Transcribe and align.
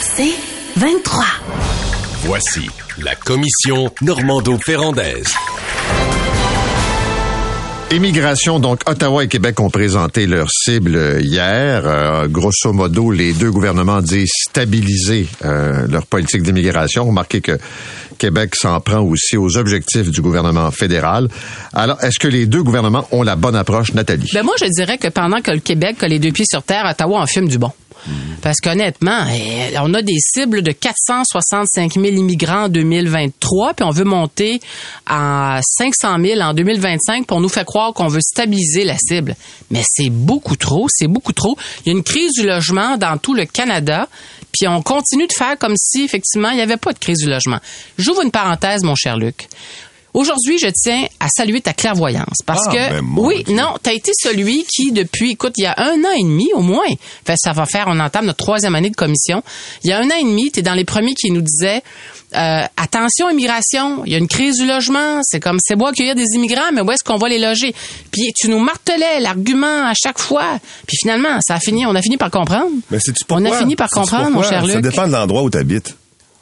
C'est 0.00 0.34
23. 0.76 1.24
Voici 2.24 2.68
la 2.98 3.14
commission 3.16 3.92
Normando-Ferrandaise. 4.02 5.34
Immigration, 7.90 8.58
donc 8.60 8.80
Ottawa 8.86 9.24
et 9.24 9.28
Québec 9.28 9.60
ont 9.60 9.70
présenté 9.70 10.26
leur 10.26 10.48
cible 10.50 11.18
hier. 11.20 11.82
Euh, 11.86 12.28
grosso 12.28 12.72
modo, 12.72 13.10
les 13.10 13.32
deux 13.32 13.50
gouvernements 13.50 14.00
disent 14.00 14.30
stabiliser 14.48 15.26
euh, 15.44 15.86
leur 15.88 16.06
politique 16.06 16.42
d'immigration. 16.42 17.04
Remarquez 17.06 17.40
que 17.40 17.58
Québec 18.18 18.54
s'en 18.56 18.80
prend 18.80 19.00
aussi 19.00 19.36
aux 19.36 19.56
objectifs 19.56 20.10
du 20.10 20.22
gouvernement 20.22 20.70
fédéral. 20.70 21.28
Alors, 21.72 22.02
est-ce 22.02 22.18
que 22.18 22.28
les 22.28 22.46
deux 22.46 22.62
gouvernements 22.62 23.06
ont 23.12 23.22
la 23.22 23.36
bonne 23.36 23.56
approche, 23.56 23.92
Nathalie? 23.92 24.28
Ben 24.32 24.42
moi, 24.42 24.54
je 24.60 24.66
dirais 24.66 24.98
que 24.98 25.08
pendant 25.08 25.40
que 25.40 25.50
le 25.50 25.60
Québec 25.60 25.96
a 26.02 26.08
les 26.08 26.18
deux 26.18 26.32
pieds 26.32 26.46
sur 26.48 26.62
terre, 26.62 26.86
Ottawa 26.90 27.20
en 27.20 27.26
fume 27.26 27.48
du 27.48 27.58
bon. 27.58 27.70
Parce 28.42 28.60
qu'honnêtement, 28.60 29.26
eh, 29.32 29.78
on 29.80 29.94
a 29.94 30.02
des 30.02 30.18
cibles 30.18 30.62
de 30.62 30.72
465 30.72 31.94
000 31.94 32.06
immigrants 32.06 32.64
en 32.64 32.68
2023, 32.68 33.74
puis 33.74 33.84
on 33.84 33.90
veut 33.90 34.04
monter 34.04 34.60
à 35.06 35.60
500 35.62 36.16
000 36.22 36.40
en 36.40 36.52
2025, 36.52 37.26
puis 37.26 37.36
on 37.36 37.40
nous 37.40 37.48
fait 37.48 37.64
croire 37.64 37.92
qu'on 37.92 38.08
veut 38.08 38.20
stabiliser 38.20 38.84
la 38.84 38.96
cible. 38.98 39.34
Mais 39.70 39.82
c'est 39.86 40.10
beaucoup 40.10 40.56
trop, 40.56 40.86
c'est 40.88 41.08
beaucoup 41.08 41.32
trop. 41.32 41.56
Il 41.84 41.92
y 41.92 41.94
a 41.94 41.96
une 41.96 42.04
crise 42.04 42.32
du 42.32 42.46
logement 42.46 42.96
dans 42.96 43.16
tout 43.16 43.34
le 43.34 43.46
Canada, 43.46 44.08
puis 44.52 44.68
on 44.68 44.82
continue 44.82 45.26
de 45.26 45.32
faire 45.32 45.58
comme 45.58 45.74
si, 45.76 46.04
effectivement, 46.04 46.50
il 46.50 46.56
n'y 46.56 46.62
avait 46.62 46.76
pas 46.76 46.92
de 46.92 46.98
crise 46.98 47.18
du 47.18 47.28
logement. 47.28 47.58
J'ouvre 47.98 48.22
une 48.22 48.30
parenthèse, 48.30 48.82
mon 48.82 48.94
cher 48.94 49.16
Luc. 49.16 49.48
Aujourd'hui, 50.14 50.58
je 50.58 50.68
tiens 50.68 51.06
à 51.18 51.26
saluer 51.28 51.60
ta 51.60 51.72
clairvoyance 51.72 52.38
parce 52.46 52.62
Ah, 52.68 52.72
que 52.72 52.90
ben, 53.00 53.04
oui, 53.16 53.42
Dieu. 53.44 53.56
non, 53.56 53.74
tu 53.82 53.90
as 53.90 53.92
été 53.94 54.12
celui 54.14 54.64
qui 54.64 54.92
depuis 54.92 55.32
écoute, 55.32 55.54
il 55.56 55.64
y 55.64 55.66
a 55.66 55.74
un 55.76 55.98
an 56.04 56.12
et 56.16 56.22
demi 56.22 56.48
au 56.54 56.60
moins. 56.62 56.86
Fait, 57.26 57.34
ça 57.36 57.52
va 57.52 57.66
faire 57.66 57.86
on 57.88 57.98
entame 57.98 58.26
notre 58.26 58.38
troisième 58.44 58.74
année 58.76 58.90
de 58.90 58.96
commission. 58.96 59.42
Il 59.82 59.90
y 59.90 59.92
a 59.92 59.98
un 59.98 60.06
an 60.06 60.14
et 60.20 60.24
demi, 60.24 60.52
tu 60.52 60.60
es 60.60 60.62
dans 60.62 60.74
les 60.74 60.84
premiers 60.84 61.14
qui 61.14 61.30
nous 61.32 61.40
disaient 61.42 61.82
euh, 62.36 62.62
attention 62.76 63.28
immigration, 63.30 64.02
il 64.06 64.12
y 64.12 64.14
a 64.14 64.18
une 64.18 64.26
crise 64.28 64.56
du 64.58 64.66
logement, 64.66 65.20
c'est 65.22 65.40
comme 65.40 65.58
c'est 65.60 65.76
beau 65.76 65.86
accueillir 65.86 66.14
des 66.14 66.26
immigrants, 66.34 66.72
mais 66.72 66.80
où 66.80 66.90
est-ce 66.90 67.04
qu'on 67.04 67.16
va 67.16 67.28
les 67.28 67.38
loger? 67.38 67.74
Puis 68.10 68.32
tu 68.36 68.48
nous 68.48 68.58
martelais 68.58 69.20
l'argument 69.20 69.86
à 69.86 69.92
chaque 69.94 70.18
fois. 70.20 70.58
Puis 70.86 70.96
finalement, 71.00 71.38
ça 71.40 71.54
a 71.56 71.60
fini, 71.60 71.86
on 71.86 71.94
a 71.94 72.02
fini 72.02 72.16
par 72.16 72.30
comprendre. 72.30 72.70
Mais 72.90 72.98
c'est 73.00 73.14
On 73.30 73.44
a 73.44 73.52
fini 73.58 73.74
par 73.76 73.88
comprendre, 73.88 74.30
mon 74.30 74.42
cher 74.42 74.60
Ça 74.64 74.74
Luc. 74.74 74.80
dépend 74.82 75.06
de 75.08 75.12
l'endroit 75.12 75.42
où 75.42 75.50
tu 75.50 75.58
habites. 75.58 75.96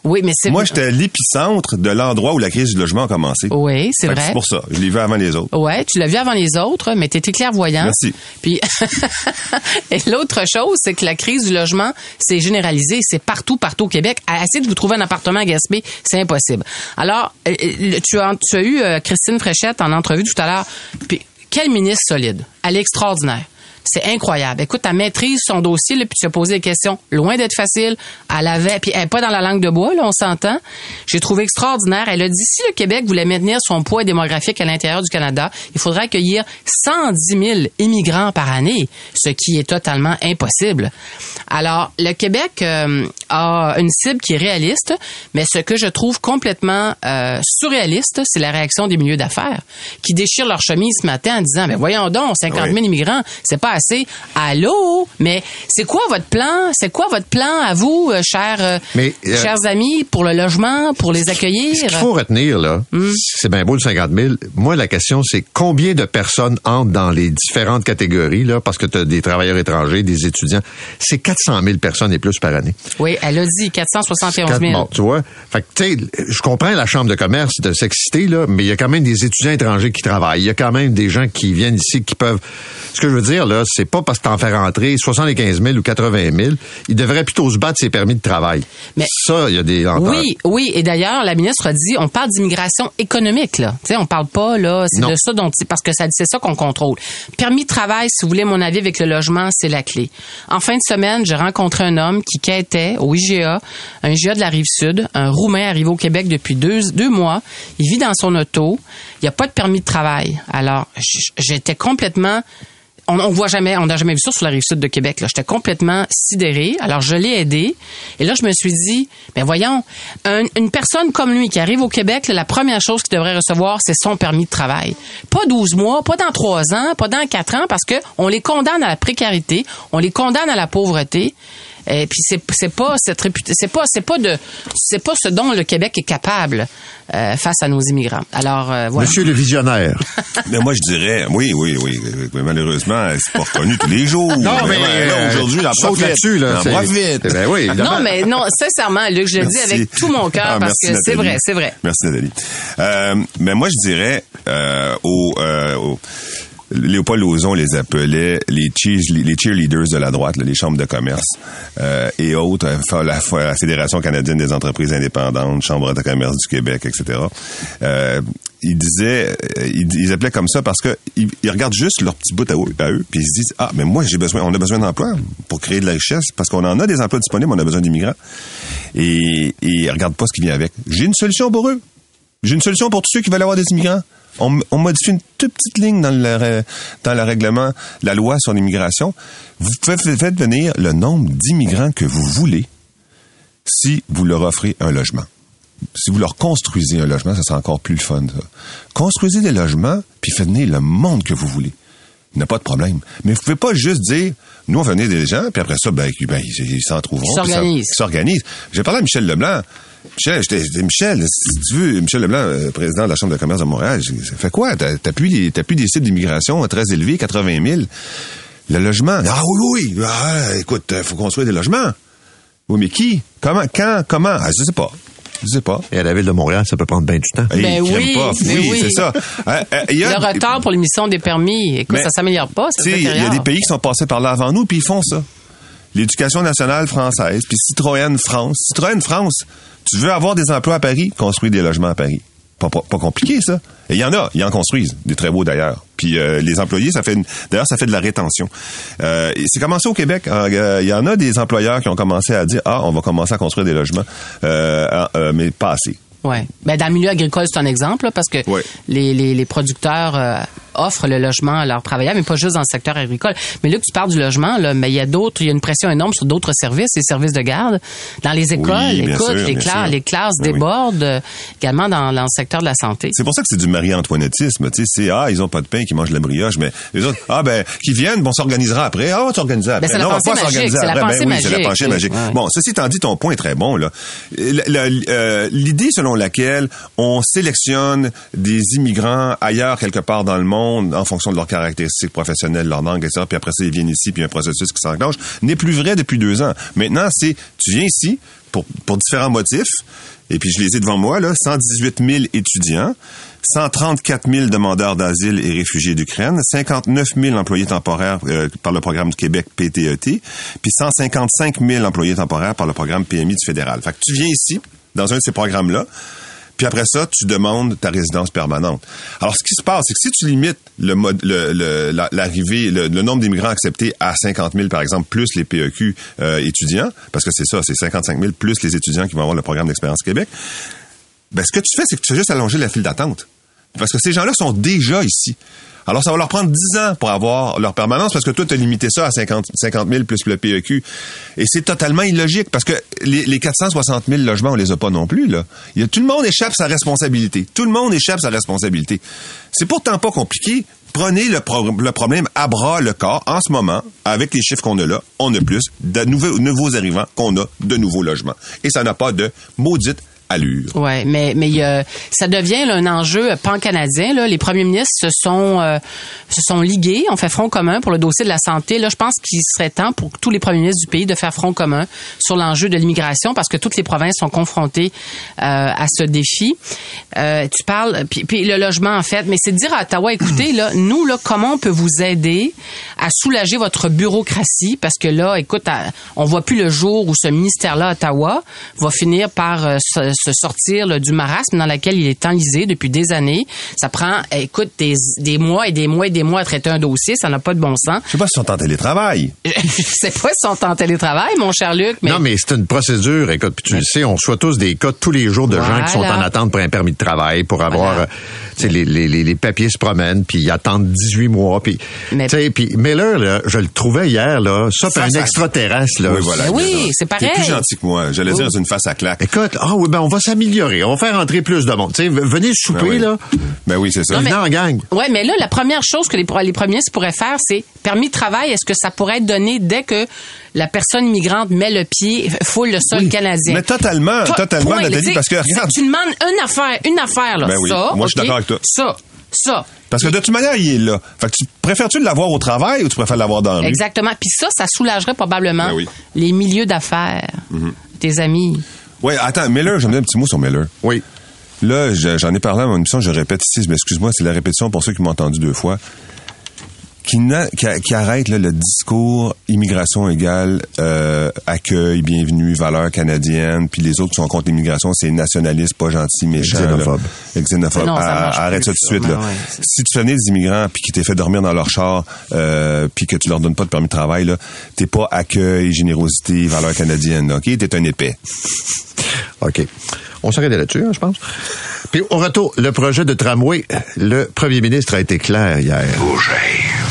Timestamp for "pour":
4.33-4.45, 60.05-60.25, 60.95-61.13, 175.49-175.61, 181.51-181.69, 182.91-183.03, 230.61-230.71, 273.25-273.35, 298.51-298.65, 298.87-298.99, 336.99-337.11, 367.81-367.93, 369.93-370.11, 406.51-406.61, 407.45-407.63, 454.71-454.83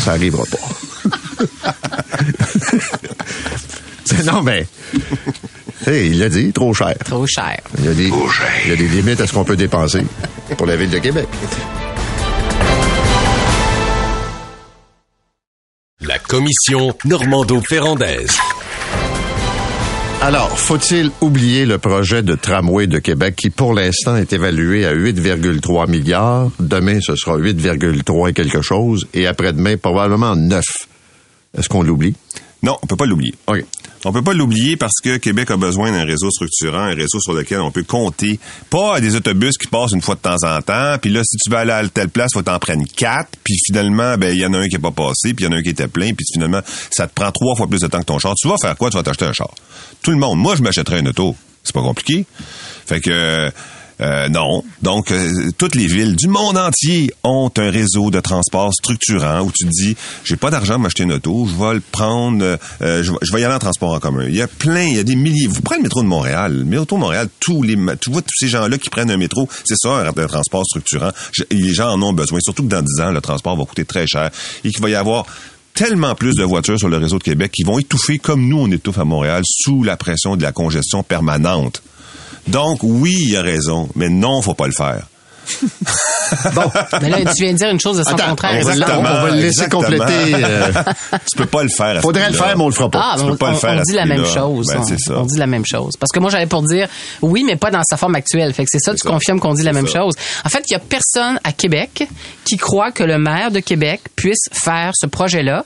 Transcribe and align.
Ça 0.03 0.11
arrivera 0.11 0.43
pas. 0.45 0.57
C'est- 4.05 4.23
non, 4.23 4.41
mais... 4.43 4.67
il 5.87 6.19
l'a 6.19 6.29
dit, 6.29 6.51
trop 6.51 6.73
cher. 6.73 6.95
Trop 7.05 7.25
cher. 7.27 7.59
Il 7.79 7.85
y, 7.85 7.87
a 7.87 7.93
des, 7.93 8.07
il 8.65 8.69
y 8.69 8.73
a 8.73 8.75
des 8.75 8.87
limites 8.87 9.21
à 9.21 9.27
ce 9.27 9.33
qu'on 9.33 9.43
peut 9.43 9.55
dépenser 9.55 10.03
pour 10.57 10.65
la 10.67 10.75
ville 10.75 10.89
de 10.89 10.97
Québec. 10.99 11.27
La 16.01 16.17
commission 16.19 16.95
Normando-Ferrandaise. 17.05 18.37
Alors, 20.23 20.55
faut-il 20.59 21.09
oublier 21.19 21.65
le 21.65 21.79
projet 21.79 22.21
de 22.21 22.35
tramway 22.35 22.85
de 22.85 22.99
Québec 22.99 23.35
qui, 23.35 23.49
pour 23.49 23.73
l'instant, 23.73 24.15
est 24.15 24.31
évalué 24.33 24.85
à 24.85 24.93
8,3 24.93 25.89
milliards? 25.89 26.51
Demain, 26.59 26.99
ce 27.01 27.15
sera 27.15 27.37
8,3 27.37 28.29
et 28.29 28.33
quelque 28.33 28.61
chose. 28.61 29.07
Et 29.15 29.25
après-demain, 29.25 29.77
probablement 29.77 30.35
9. 30.35 30.63
Est-ce 31.57 31.67
qu'on 31.67 31.81
l'oublie? 31.81 32.13
Non, 32.61 32.77
on 32.83 32.85
peut 32.85 32.95
pas 32.95 33.07
l'oublier. 33.07 33.33
OK. 33.47 33.65
On 34.03 34.11
peut 34.11 34.23
pas 34.23 34.33
l'oublier 34.33 34.77
parce 34.77 34.99
que 35.03 35.17
Québec 35.17 35.51
a 35.51 35.57
besoin 35.57 35.91
d'un 35.91 36.05
réseau 36.05 36.31
structurant, 36.31 36.79
un 36.79 36.95
réseau 36.95 37.19
sur 37.19 37.33
lequel 37.33 37.61
on 37.61 37.71
peut 37.71 37.83
compter. 37.83 38.39
Pas 38.69 38.99
des 38.99 39.15
autobus 39.15 39.57
qui 39.57 39.67
passent 39.67 39.91
une 39.91 40.01
fois 40.01 40.15
de 40.15 40.21
temps 40.21 40.43
en 40.43 40.61
temps, 40.61 40.97
puis 40.99 41.11
là, 41.11 41.21
si 41.23 41.37
tu 41.37 41.49
vas 41.49 41.59
aller 41.59 41.71
à 41.71 41.87
telle 41.87 42.09
place, 42.09 42.31
faut 42.33 42.41
t'en 42.41 42.57
prendre 42.57 42.83
quatre, 42.95 43.29
puis 43.43 43.55
finalement, 43.65 44.17
ben 44.17 44.33
il 44.33 44.39
y 44.39 44.45
en 44.45 44.53
a 44.53 44.57
un 44.57 44.67
qui 44.67 44.75
est 44.75 44.79
pas 44.79 44.91
passé, 44.91 45.33
puis 45.33 45.45
il 45.45 45.47
y 45.47 45.47
en 45.47 45.51
a 45.51 45.57
un 45.57 45.61
qui 45.61 45.69
était 45.69 45.87
plein, 45.87 46.13
puis 46.13 46.25
finalement, 46.33 46.61
ça 46.89 47.07
te 47.07 47.13
prend 47.13 47.31
trois 47.31 47.55
fois 47.55 47.67
plus 47.67 47.81
de 47.81 47.87
temps 47.87 47.99
que 47.99 48.05
ton 48.05 48.17
char. 48.19 48.33
Tu 48.35 48.47
vas 48.47 48.55
faire 48.59 48.75
quoi? 48.75 48.89
Tu 48.89 48.97
vas 48.97 49.03
t'acheter 49.03 49.25
un 49.25 49.33
char. 49.33 49.53
Tout 50.01 50.11
le 50.11 50.17
monde. 50.17 50.39
Moi, 50.39 50.55
je 50.55 50.63
m'achèterais 50.63 50.99
un 50.99 51.05
auto. 51.05 51.35
C'est 51.63 51.75
pas 51.75 51.83
compliqué. 51.83 52.25
Fait 52.85 52.99
que... 52.99 53.51
Euh, 54.01 54.29
non. 54.29 54.63
Donc, 54.81 55.11
euh, 55.11 55.51
toutes 55.57 55.75
les 55.75 55.85
villes 55.87 56.15
du 56.15 56.27
monde 56.27 56.57
entier 56.57 57.13
ont 57.23 57.51
un 57.57 57.69
réseau 57.69 58.09
de 58.09 58.19
transport 58.19 58.73
structurant 58.73 59.41
où 59.41 59.51
tu 59.51 59.65
te 59.65 59.69
dis, 59.69 59.95
j'ai 60.23 60.37
pas 60.37 60.49
d'argent 60.49 60.73
pour 60.73 60.83
m'acheter 60.83 61.03
une 61.03 61.13
auto, 61.13 61.47
je 61.47 61.55
vais 61.63 61.75
le 61.75 61.81
prendre, 61.91 62.43
euh, 62.81 63.03
je, 63.03 63.11
vais- 63.11 63.17
je 63.21 63.31
vais 63.33 63.41
y 63.41 63.43
aller 63.43 63.53
en 63.55 63.59
transport 63.59 63.91
en 63.93 63.99
commun. 63.99 64.25
Il 64.27 64.35
y 64.35 64.41
a 64.41 64.47
plein, 64.47 64.83
il 64.83 64.95
y 64.95 64.99
a 64.99 65.03
des 65.03 65.15
milliers. 65.15 65.47
Vous 65.47 65.61
prenez 65.61 65.77
le 65.79 65.83
métro 65.83 66.01
de 66.01 66.07
Montréal, 66.07 66.53
le 66.57 66.63
métro 66.65 66.95
de 66.95 67.01
Montréal, 67.01 67.27
tous 67.39 67.61
les, 67.63 67.75
tu 67.99 68.09
vois 68.11 68.21
tous 68.21 68.33
ces 68.39 68.47
gens-là 68.47 68.77
qui 68.77 68.89
prennent 68.89 69.11
un 69.11 69.17
métro, 69.17 69.47
c'est 69.65 69.77
ça 69.77 69.89
un, 70.07 70.11
transport 70.27 70.65
structurant. 70.65 71.11
Je- 71.31 71.43
les 71.51 71.73
gens 71.73 71.89
en 71.91 72.01
ont 72.01 72.13
besoin, 72.13 72.39
surtout 72.41 72.63
que 72.63 72.69
dans 72.69 72.81
10 72.81 73.01
ans, 73.01 73.11
le 73.11 73.21
transport 73.21 73.55
va 73.55 73.65
coûter 73.65 73.85
très 73.85 74.07
cher 74.07 74.29
et 74.63 74.71
qu'il 74.71 74.81
va 74.81 74.89
y 74.89 74.95
avoir 74.95 75.25
tellement 75.73 76.15
plus 76.15 76.35
de 76.35 76.43
voitures 76.43 76.77
sur 76.77 76.89
le 76.89 76.97
réseau 76.97 77.17
de 77.17 77.23
Québec 77.23 77.51
qui 77.53 77.63
vont 77.63 77.79
étouffer 77.79 78.17
comme 78.17 78.47
nous 78.47 78.59
on 78.59 78.71
étouffe 78.71 78.97
à 78.97 79.05
Montréal 79.05 79.41
sous 79.45 79.83
la 79.83 79.95
pression 79.95 80.35
de 80.35 80.41
la 80.43 80.51
congestion 80.51 81.01
permanente. 81.03 81.81
Donc 82.47 82.79
oui, 82.83 83.25
il 83.29 83.37
a 83.37 83.41
raison, 83.41 83.89
mais 83.95 84.09
non, 84.09 84.41
faut 84.41 84.53
pas 84.53 84.67
le 84.67 84.73
faire. 84.73 85.07
Mais 87.01 87.09
là, 87.09 87.17
tu 87.35 87.43
viens 87.43 87.51
de 87.53 87.57
dire 87.57 87.69
une 87.69 87.79
chose 87.79 87.97
de 87.97 88.03
son 88.03 88.11
Attends, 88.13 88.29
contraire. 88.29 88.51
on 88.61 88.63
va, 88.65 88.73
le- 88.75 88.81
Exactement, 88.81 89.09
on 89.09 89.21
va 89.21 89.29
le 89.31 89.35
laisser 89.35 89.47
exactement. 89.63 89.81
compléter. 89.83 90.35
euh, 90.45 90.71
Tu 91.29 91.35
peux 91.37 91.45
pas 91.45 91.63
le 91.63 91.69
faire. 91.69 91.87
à 91.87 91.95
ce 91.95 92.01
faudrait 92.01 92.29
le 92.29 92.35
faire, 92.37 92.55
mais 92.57 92.63
on 92.63 92.67
le 92.69 92.73
fera 92.73 92.89
pas. 92.89 93.01
Ah, 93.03 93.15
Tu 93.17 93.23
on, 93.23 93.27
peux 93.31 93.37
pas 93.37 93.51
le 93.51 93.57
faire 93.57 93.77
on 93.79 93.81
dit 93.81 93.93
la 93.93 94.05
même 94.05 94.25
chose. 94.25 94.67
Ben, 94.67 94.79
on, 94.79 94.83
c'est 94.85 94.99
ça. 94.99 95.13
on 95.19 95.25
dit 95.25 95.37
la 95.37 95.47
même 95.47 95.65
chose. 95.65 95.93
Parce 95.99 96.11
que 96.11 96.19
moi, 96.19 96.29
j'avais 96.29 96.45
pour 96.45 96.61
dire 96.63 96.87
oui, 97.21 97.43
mais 97.45 97.55
pas 97.57 97.69
dans 97.71 97.81
sa 97.83 97.97
forme 97.97 98.15
actuelle. 98.15 98.53
Fait 98.53 98.63
que 98.63 98.69
c'est 98.71 98.79
ça, 98.79 98.91
tu 98.93 98.99
ça. 99.03 99.09
confirmes 99.09 99.39
qu'on 99.39 99.53
dit 99.53 99.63
la 99.63 99.73
même 99.73 99.87
ça. 99.87 99.99
chose. 99.99 100.13
En 100.45 100.49
fait, 100.49 100.63
il 100.69 100.73
y 100.73 100.75
a 100.75 100.79
personne 100.79 101.39
à 101.43 101.51
Québec 101.51 102.07
qui 102.45 102.55
croit 102.57 102.91
que 102.91 103.03
le 103.03 103.17
maire 103.17 103.51
de 103.51 103.59
Québec 103.59 104.01
puisse 104.15 104.47
faire 104.53 104.91
ce 104.93 105.07
projet-là 105.07 105.65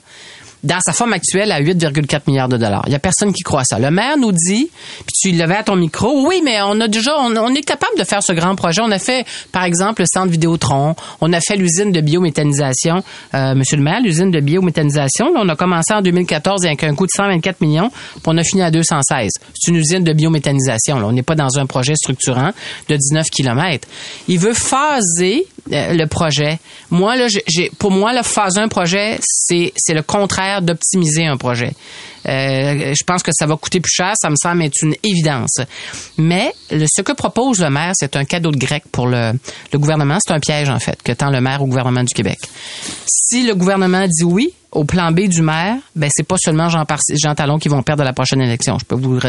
dans 0.64 0.80
sa 0.86 0.94
forme 0.94 1.14
actuelle 1.14 1.52
à 1.52 1.62
8,4 1.62 2.22
milliards 2.28 2.50
de 2.50 2.58
dollars. 2.58 2.84
Il 2.88 2.92
y 2.92 2.96
a 2.96 3.00
personne 3.00 3.34
qui 3.34 3.44
croit 3.44 3.64
ça. 3.64 3.80
Le 3.80 3.92
maire 3.92 4.18
nous 4.18 4.32
dit, 4.32 4.70
puis 5.06 5.14
tu 5.22 5.32
le 5.32 5.44
levais 5.44 5.58
à 5.58 5.64
ton 5.64 5.76
micro, 5.76 6.28
oui, 6.28 6.42
mais 6.44 6.62
on 6.64 6.80
a 6.82 6.88
déjà, 6.88 7.16
on, 7.20 7.54
est 7.54 7.62
capable 7.62 7.98
de 7.98 8.04
faire 8.04 8.24
ce 8.24 8.34
grand 8.34 8.56
projet. 8.56 8.82
On 8.84 8.92
a 8.92 9.00
fait, 9.00 9.26
par 9.52 9.64
exemple, 9.64 10.02
le 10.02 10.08
centre 10.12 10.32
Vidéotron. 10.32 10.96
On 11.22 11.34
a 11.34 11.40
fait 11.40 11.56
l'usine 11.56 11.92
de 11.92 12.02
biométhanisation. 12.02 13.04
Euh, 13.34 13.56
Monsieur 13.56 13.78
le 13.78 13.84
maire, 13.84 14.02
l'usine 14.02 14.32
de 14.32 14.40
biométhanisation, 14.40 15.34
là, 15.34 15.42
on 15.44 15.50
a 15.50 15.56
commencé 15.56 15.94
en 15.94 16.02
2014 16.02 16.66
avec 16.66 16.84
un 16.84 16.96
coût 16.96 17.06
de 17.06 17.12
124 17.16 17.62
millions, 17.62 17.90
puis 17.90 18.22
on 18.26 18.38
a 18.38 18.44
fini 18.44 18.64
à 18.64 18.72
216. 18.72 19.32
C'est 19.54 19.72
une 19.72 19.78
usine 19.78 20.04
de 20.04 20.14
biométhanisation. 20.14 21.00
Là. 21.00 21.08
On 21.08 21.12
n'est 21.12 21.24
pas 21.24 21.36
dans 21.36 21.60
un 21.60 21.66
projet 21.66 21.96
structurant 21.96 22.52
de 22.90 22.96
19 22.96 23.30
kilomètres. 23.30 23.88
Il 24.28 24.40
veut 24.40 24.54
phaser 24.54 25.48
le 25.72 26.06
projet. 26.06 26.60
Moi, 26.92 27.16
là, 27.16 27.28
j'ai- 27.48 27.72
pour 27.80 27.92
moi, 27.92 28.14
le 28.14 28.22
phaser 28.24 28.60
un 28.62 28.68
projet, 28.68 29.18
c'est, 29.22 29.74
c'est 29.76 29.94
le 29.94 30.04
contraire 30.04 30.62
d'optimiser 30.62 31.26
un 31.26 31.38
projet. 31.38 31.72
Euh, 32.28 32.94
je 32.98 33.04
pense 33.04 33.22
que 33.22 33.32
ça 33.34 33.46
va 33.46 33.56
coûter 33.56 33.80
plus 33.80 33.92
cher, 33.94 34.14
ça 34.16 34.30
me 34.30 34.36
semble 34.36 34.64
être 34.64 34.82
une 34.82 34.96
évidence. 35.04 35.58
Mais 36.18 36.52
le- 36.72 36.86
ce 36.92 37.02
que 37.02 37.12
propose 37.12 37.60
le 37.62 37.70
maire, 37.70 37.92
c'est 37.94 38.16
un 38.16 38.26
cadeau 38.26 38.52
de 38.52 38.58
grec 38.58 38.84
pour 38.92 39.08
le, 39.08 39.34
le 39.72 39.80
gouvernement. 39.80 40.18
C'est 40.26 40.34
un 40.34 40.40
piège, 40.40 40.70
en 40.70 40.80
fait, 40.80 41.02
que 41.04 41.12
tend 41.12 41.30
le 41.30 41.40
maire 41.42 41.62
au 41.62 41.68
gouvernement 41.68 42.04
du 42.04 42.14
Québec. 42.14 42.40
Si 43.06 43.44
le 43.46 43.54
gouvernement 43.56 44.06
dit 44.08 44.24
oui 44.24 44.54
au 44.72 44.84
plan 44.86 45.12
B 45.12 45.22
du 45.28 45.42
maire, 45.42 45.78
ben 45.96 46.10
c'est 46.14 46.28
pas 46.28 46.38
seulement 46.38 46.70
Jean, 46.70 46.84
Jean 47.14 47.36
Talon 47.36 47.58
qui 47.60 47.70
vont 47.70 47.82
perdre 47.84 48.02
à 48.02 48.06
la 48.06 48.14
prochaine 48.14 48.42
élection. 48.42 48.78
Je 48.80 48.86
peux 48.86 48.96
vous 48.96 49.20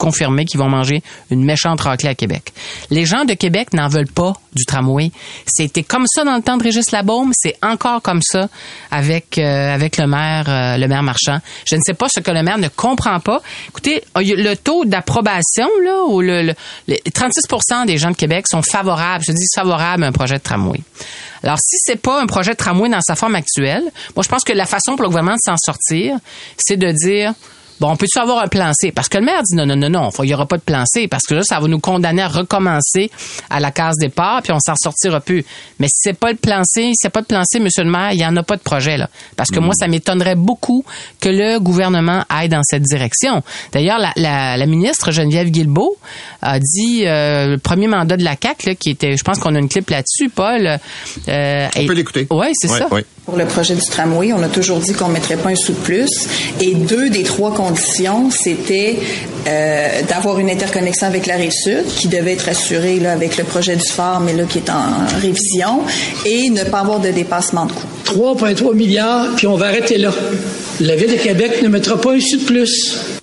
vous 0.00 0.06
confirmer 0.06 0.44
qu'ils 0.44 0.58
vont 0.60 0.68
manger 0.68 1.02
une 1.30 1.44
méchante 1.44 1.80
raclée 1.82 2.08
à 2.08 2.14
Québec. 2.14 2.52
Les 2.90 3.04
gens 3.04 3.24
de 3.24 3.34
Québec 3.34 3.72
n'en 3.74 3.88
veulent 3.88 4.10
pas 4.10 4.32
du 4.54 4.64
tramway. 4.64 5.10
C'était 5.46 5.82
comme 5.82 6.06
ça 6.06 6.24
dans 6.24 6.36
le 6.36 6.42
temps 6.42 6.56
de 6.56 6.62
Régis 6.64 6.90
Labaume, 6.90 7.30
c'est 7.34 7.56
encore 7.62 8.02
comme 8.02 8.22
ça 8.22 8.48
avec 8.90 9.38
euh, 9.38 9.74
avec 9.74 9.96
le 9.98 10.06
maire 10.06 10.46
euh, 10.48 10.76
le 10.76 10.88
maire 10.88 11.02
Marchand. 11.02 11.38
Je 11.66 11.76
ne 11.76 11.80
sais 11.84 11.94
pas 11.94 12.06
ce 12.12 12.20
que 12.20 12.30
le 12.30 12.42
maire 12.42 12.58
ne 12.58 12.68
comprend 12.68 13.20
pas. 13.20 13.40
Écoutez, 13.68 14.02
euh, 14.16 14.22
le 14.22 14.54
taux 14.56 14.84
d'approbation 14.84 15.68
là 15.84 16.04
ou 16.08 16.20
le, 16.20 16.42
le- 16.42 16.54
les 16.88 17.00
36% 17.10 17.86
des 17.86 17.98
gens 17.98 18.10
de 18.10 18.16
Québec 18.16 18.46
sont 18.48 18.62
favorables, 18.62 19.24
je 19.26 19.32
dis 19.32 19.46
favorables 19.54 20.04
à 20.04 20.06
un 20.08 20.12
projet 20.12 20.34
de 20.38 20.42
tramway. 20.42 20.80
Alors 21.42 21.58
si 21.58 21.76
c'est 21.78 22.00
pas 22.00 22.20
un 22.20 22.26
projet 22.26 22.52
de 22.52 22.56
tramway 22.56 22.88
dans 22.88 23.00
sa 23.00 23.14
forme 23.16 23.34
actuelle, 23.34 23.82
moi 24.16 24.22
je 24.24 24.28
pense 24.28 24.44
que 24.44 24.52
la 24.52 24.66
façon 24.66 24.92
pour 24.96 25.02
le 25.02 25.08
gouvernement 25.08 25.36
de 25.36 25.40
s'en 25.44 25.56
sortir, 25.56 26.16
c'est 26.58 26.76
de 26.76 26.90
dire 26.92 27.32
Bon, 27.80 27.90
on 27.90 27.96
peut-tu 27.96 28.18
avoir 28.18 28.42
un 28.44 28.48
plan 28.48 28.70
C? 28.74 28.92
Parce 28.92 29.08
que 29.08 29.18
le 29.18 29.24
maire 29.24 29.42
dit 29.42 29.56
non, 29.56 29.64
non, 29.66 29.76
non, 29.76 29.88
non, 29.88 30.10
il 30.22 30.26
n'y 30.26 30.34
aura 30.34 30.46
pas 30.46 30.58
de 30.58 30.62
plan 30.62 30.84
C, 30.86 31.08
parce 31.08 31.24
que 31.24 31.34
là, 31.34 31.40
ça 31.42 31.58
va 31.60 31.66
nous 31.66 31.78
condamner 31.78 32.22
à 32.22 32.28
recommencer 32.28 33.10
à 33.48 33.58
la 33.60 33.70
case 33.70 33.96
départ, 33.96 34.42
puis 34.42 34.52
on 34.52 34.58
s'en 34.60 34.74
sortira 34.76 35.20
plus. 35.20 35.44
Mais 35.78 35.86
si 35.86 35.98
c'est 36.02 36.18
pas 36.18 36.30
le 36.30 36.36
plan 36.36 36.62
C, 36.64 36.82
si 36.88 36.94
c'est 36.96 37.10
pas 37.10 37.22
de 37.22 37.26
plan 37.26 37.42
C, 37.44 37.58
monsieur 37.58 37.82
le 37.84 37.90
maire, 37.90 38.12
il 38.12 38.18
n'y 38.18 38.26
en 38.26 38.36
a 38.36 38.42
pas 38.42 38.56
de 38.56 38.62
projet, 38.62 38.96
là. 38.96 39.08
Parce 39.36 39.50
que 39.50 39.60
moi, 39.60 39.72
ça 39.74 39.88
m'étonnerait 39.88 40.34
beaucoup 40.36 40.84
que 41.20 41.28
le 41.30 41.58
gouvernement 41.58 42.24
aille 42.28 42.48
dans 42.50 42.62
cette 42.62 42.82
direction. 42.82 43.42
D'ailleurs, 43.72 43.98
la, 43.98 44.12
la, 44.16 44.56
la 44.56 44.66
ministre 44.66 45.10
Geneviève 45.10 45.48
Guilbeault 45.50 45.96
a 46.42 46.58
dit, 46.58 47.06
euh, 47.06 47.46
le 47.48 47.58
premier 47.58 47.86
mandat 47.88 48.16
de 48.16 48.24
la 48.24 48.36
CAQ, 48.40 48.68
là, 48.68 48.74
qui 48.74 48.90
était, 48.90 49.16
je 49.16 49.24
pense 49.24 49.38
qu'on 49.38 49.54
a 49.54 49.58
une 49.58 49.68
clip 49.68 49.88
là-dessus, 49.88 50.28
Paul. 50.28 50.78
Euh, 51.28 51.68
On 51.76 51.86
peut 51.86 51.92
l'écouter. 51.94 52.26
Oui, 52.30 52.48
c'est 52.52 52.70
Ouais, 52.70 52.78
ça. 52.78 52.88
ouais. 52.88 53.04
Pour 53.26 53.36
le 53.36 53.44
projet 53.44 53.74
du 53.74 53.82
tramway, 53.82 54.32
on 54.32 54.42
a 54.42 54.48
toujours 54.48 54.78
dit 54.78 54.92
qu'on 54.92 55.08
ne 55.08 55.12
mettrait 55.12 55.36
pas 55.36 55.50
un 55.50 55.54
sou 55.54 55.72
de 55.72 55.78
plus. 55.78 56.26
Et 56.60 56.74
deux 56.74 57.10
des 57.10 57.22
trois 57.22 57.54
conditions, 57.54 58.30
c'était 58.30 58.98
euh, 59.46 60.02
d'avoir 60.08 60.38
une 60.38 60.50
interconnexion 60.50 61.06
avec 61.06 61.26
la 61.26 61.36
rive 61.36 61.52
sud, 61.52 61.84
qui 61.86 62.08
devait 62.08 62.32
être 62.32 62.48
assurée 62.48 62.98
là, 62.98 63.12
avec 63.12 63.36
le 63.36 63.44
projet 63.44 63.76
du 63.76 63.86
phare, 63.86 64.20
mais 64.20 64.32
là 64.32 64.44
qui 64.44 64.58
est 64.58 64.70
en 64.70 65.20
révision, 65.20 65.82
et 66.24 66.50
ne 66.50 66.64
pas 66.64 66.80
avoir 66.80 66.98
de 67.00 67.10
dépassement 67.10 67.66
de 67.66 67.72
coût. 67.72 67.86
3,3 68.04 68.74
milliards, 68.74 69.28
puis 69.36 69.46
on 69.46 69.56
va 69.56 69.66
arrêter 69.66 69.98
là. 69.98 70.12
La 70.80 70.96
Ville 70.96 71.12
de 71.12 71.16
Québec 71.16 71.62
ne 71.62 71.68
mettra 71.68 72.00
pas 72.00 72.14
un 72.14 72.20
sou 72.20 72.38
de 72.38 72.44
plus. 72.44 73.19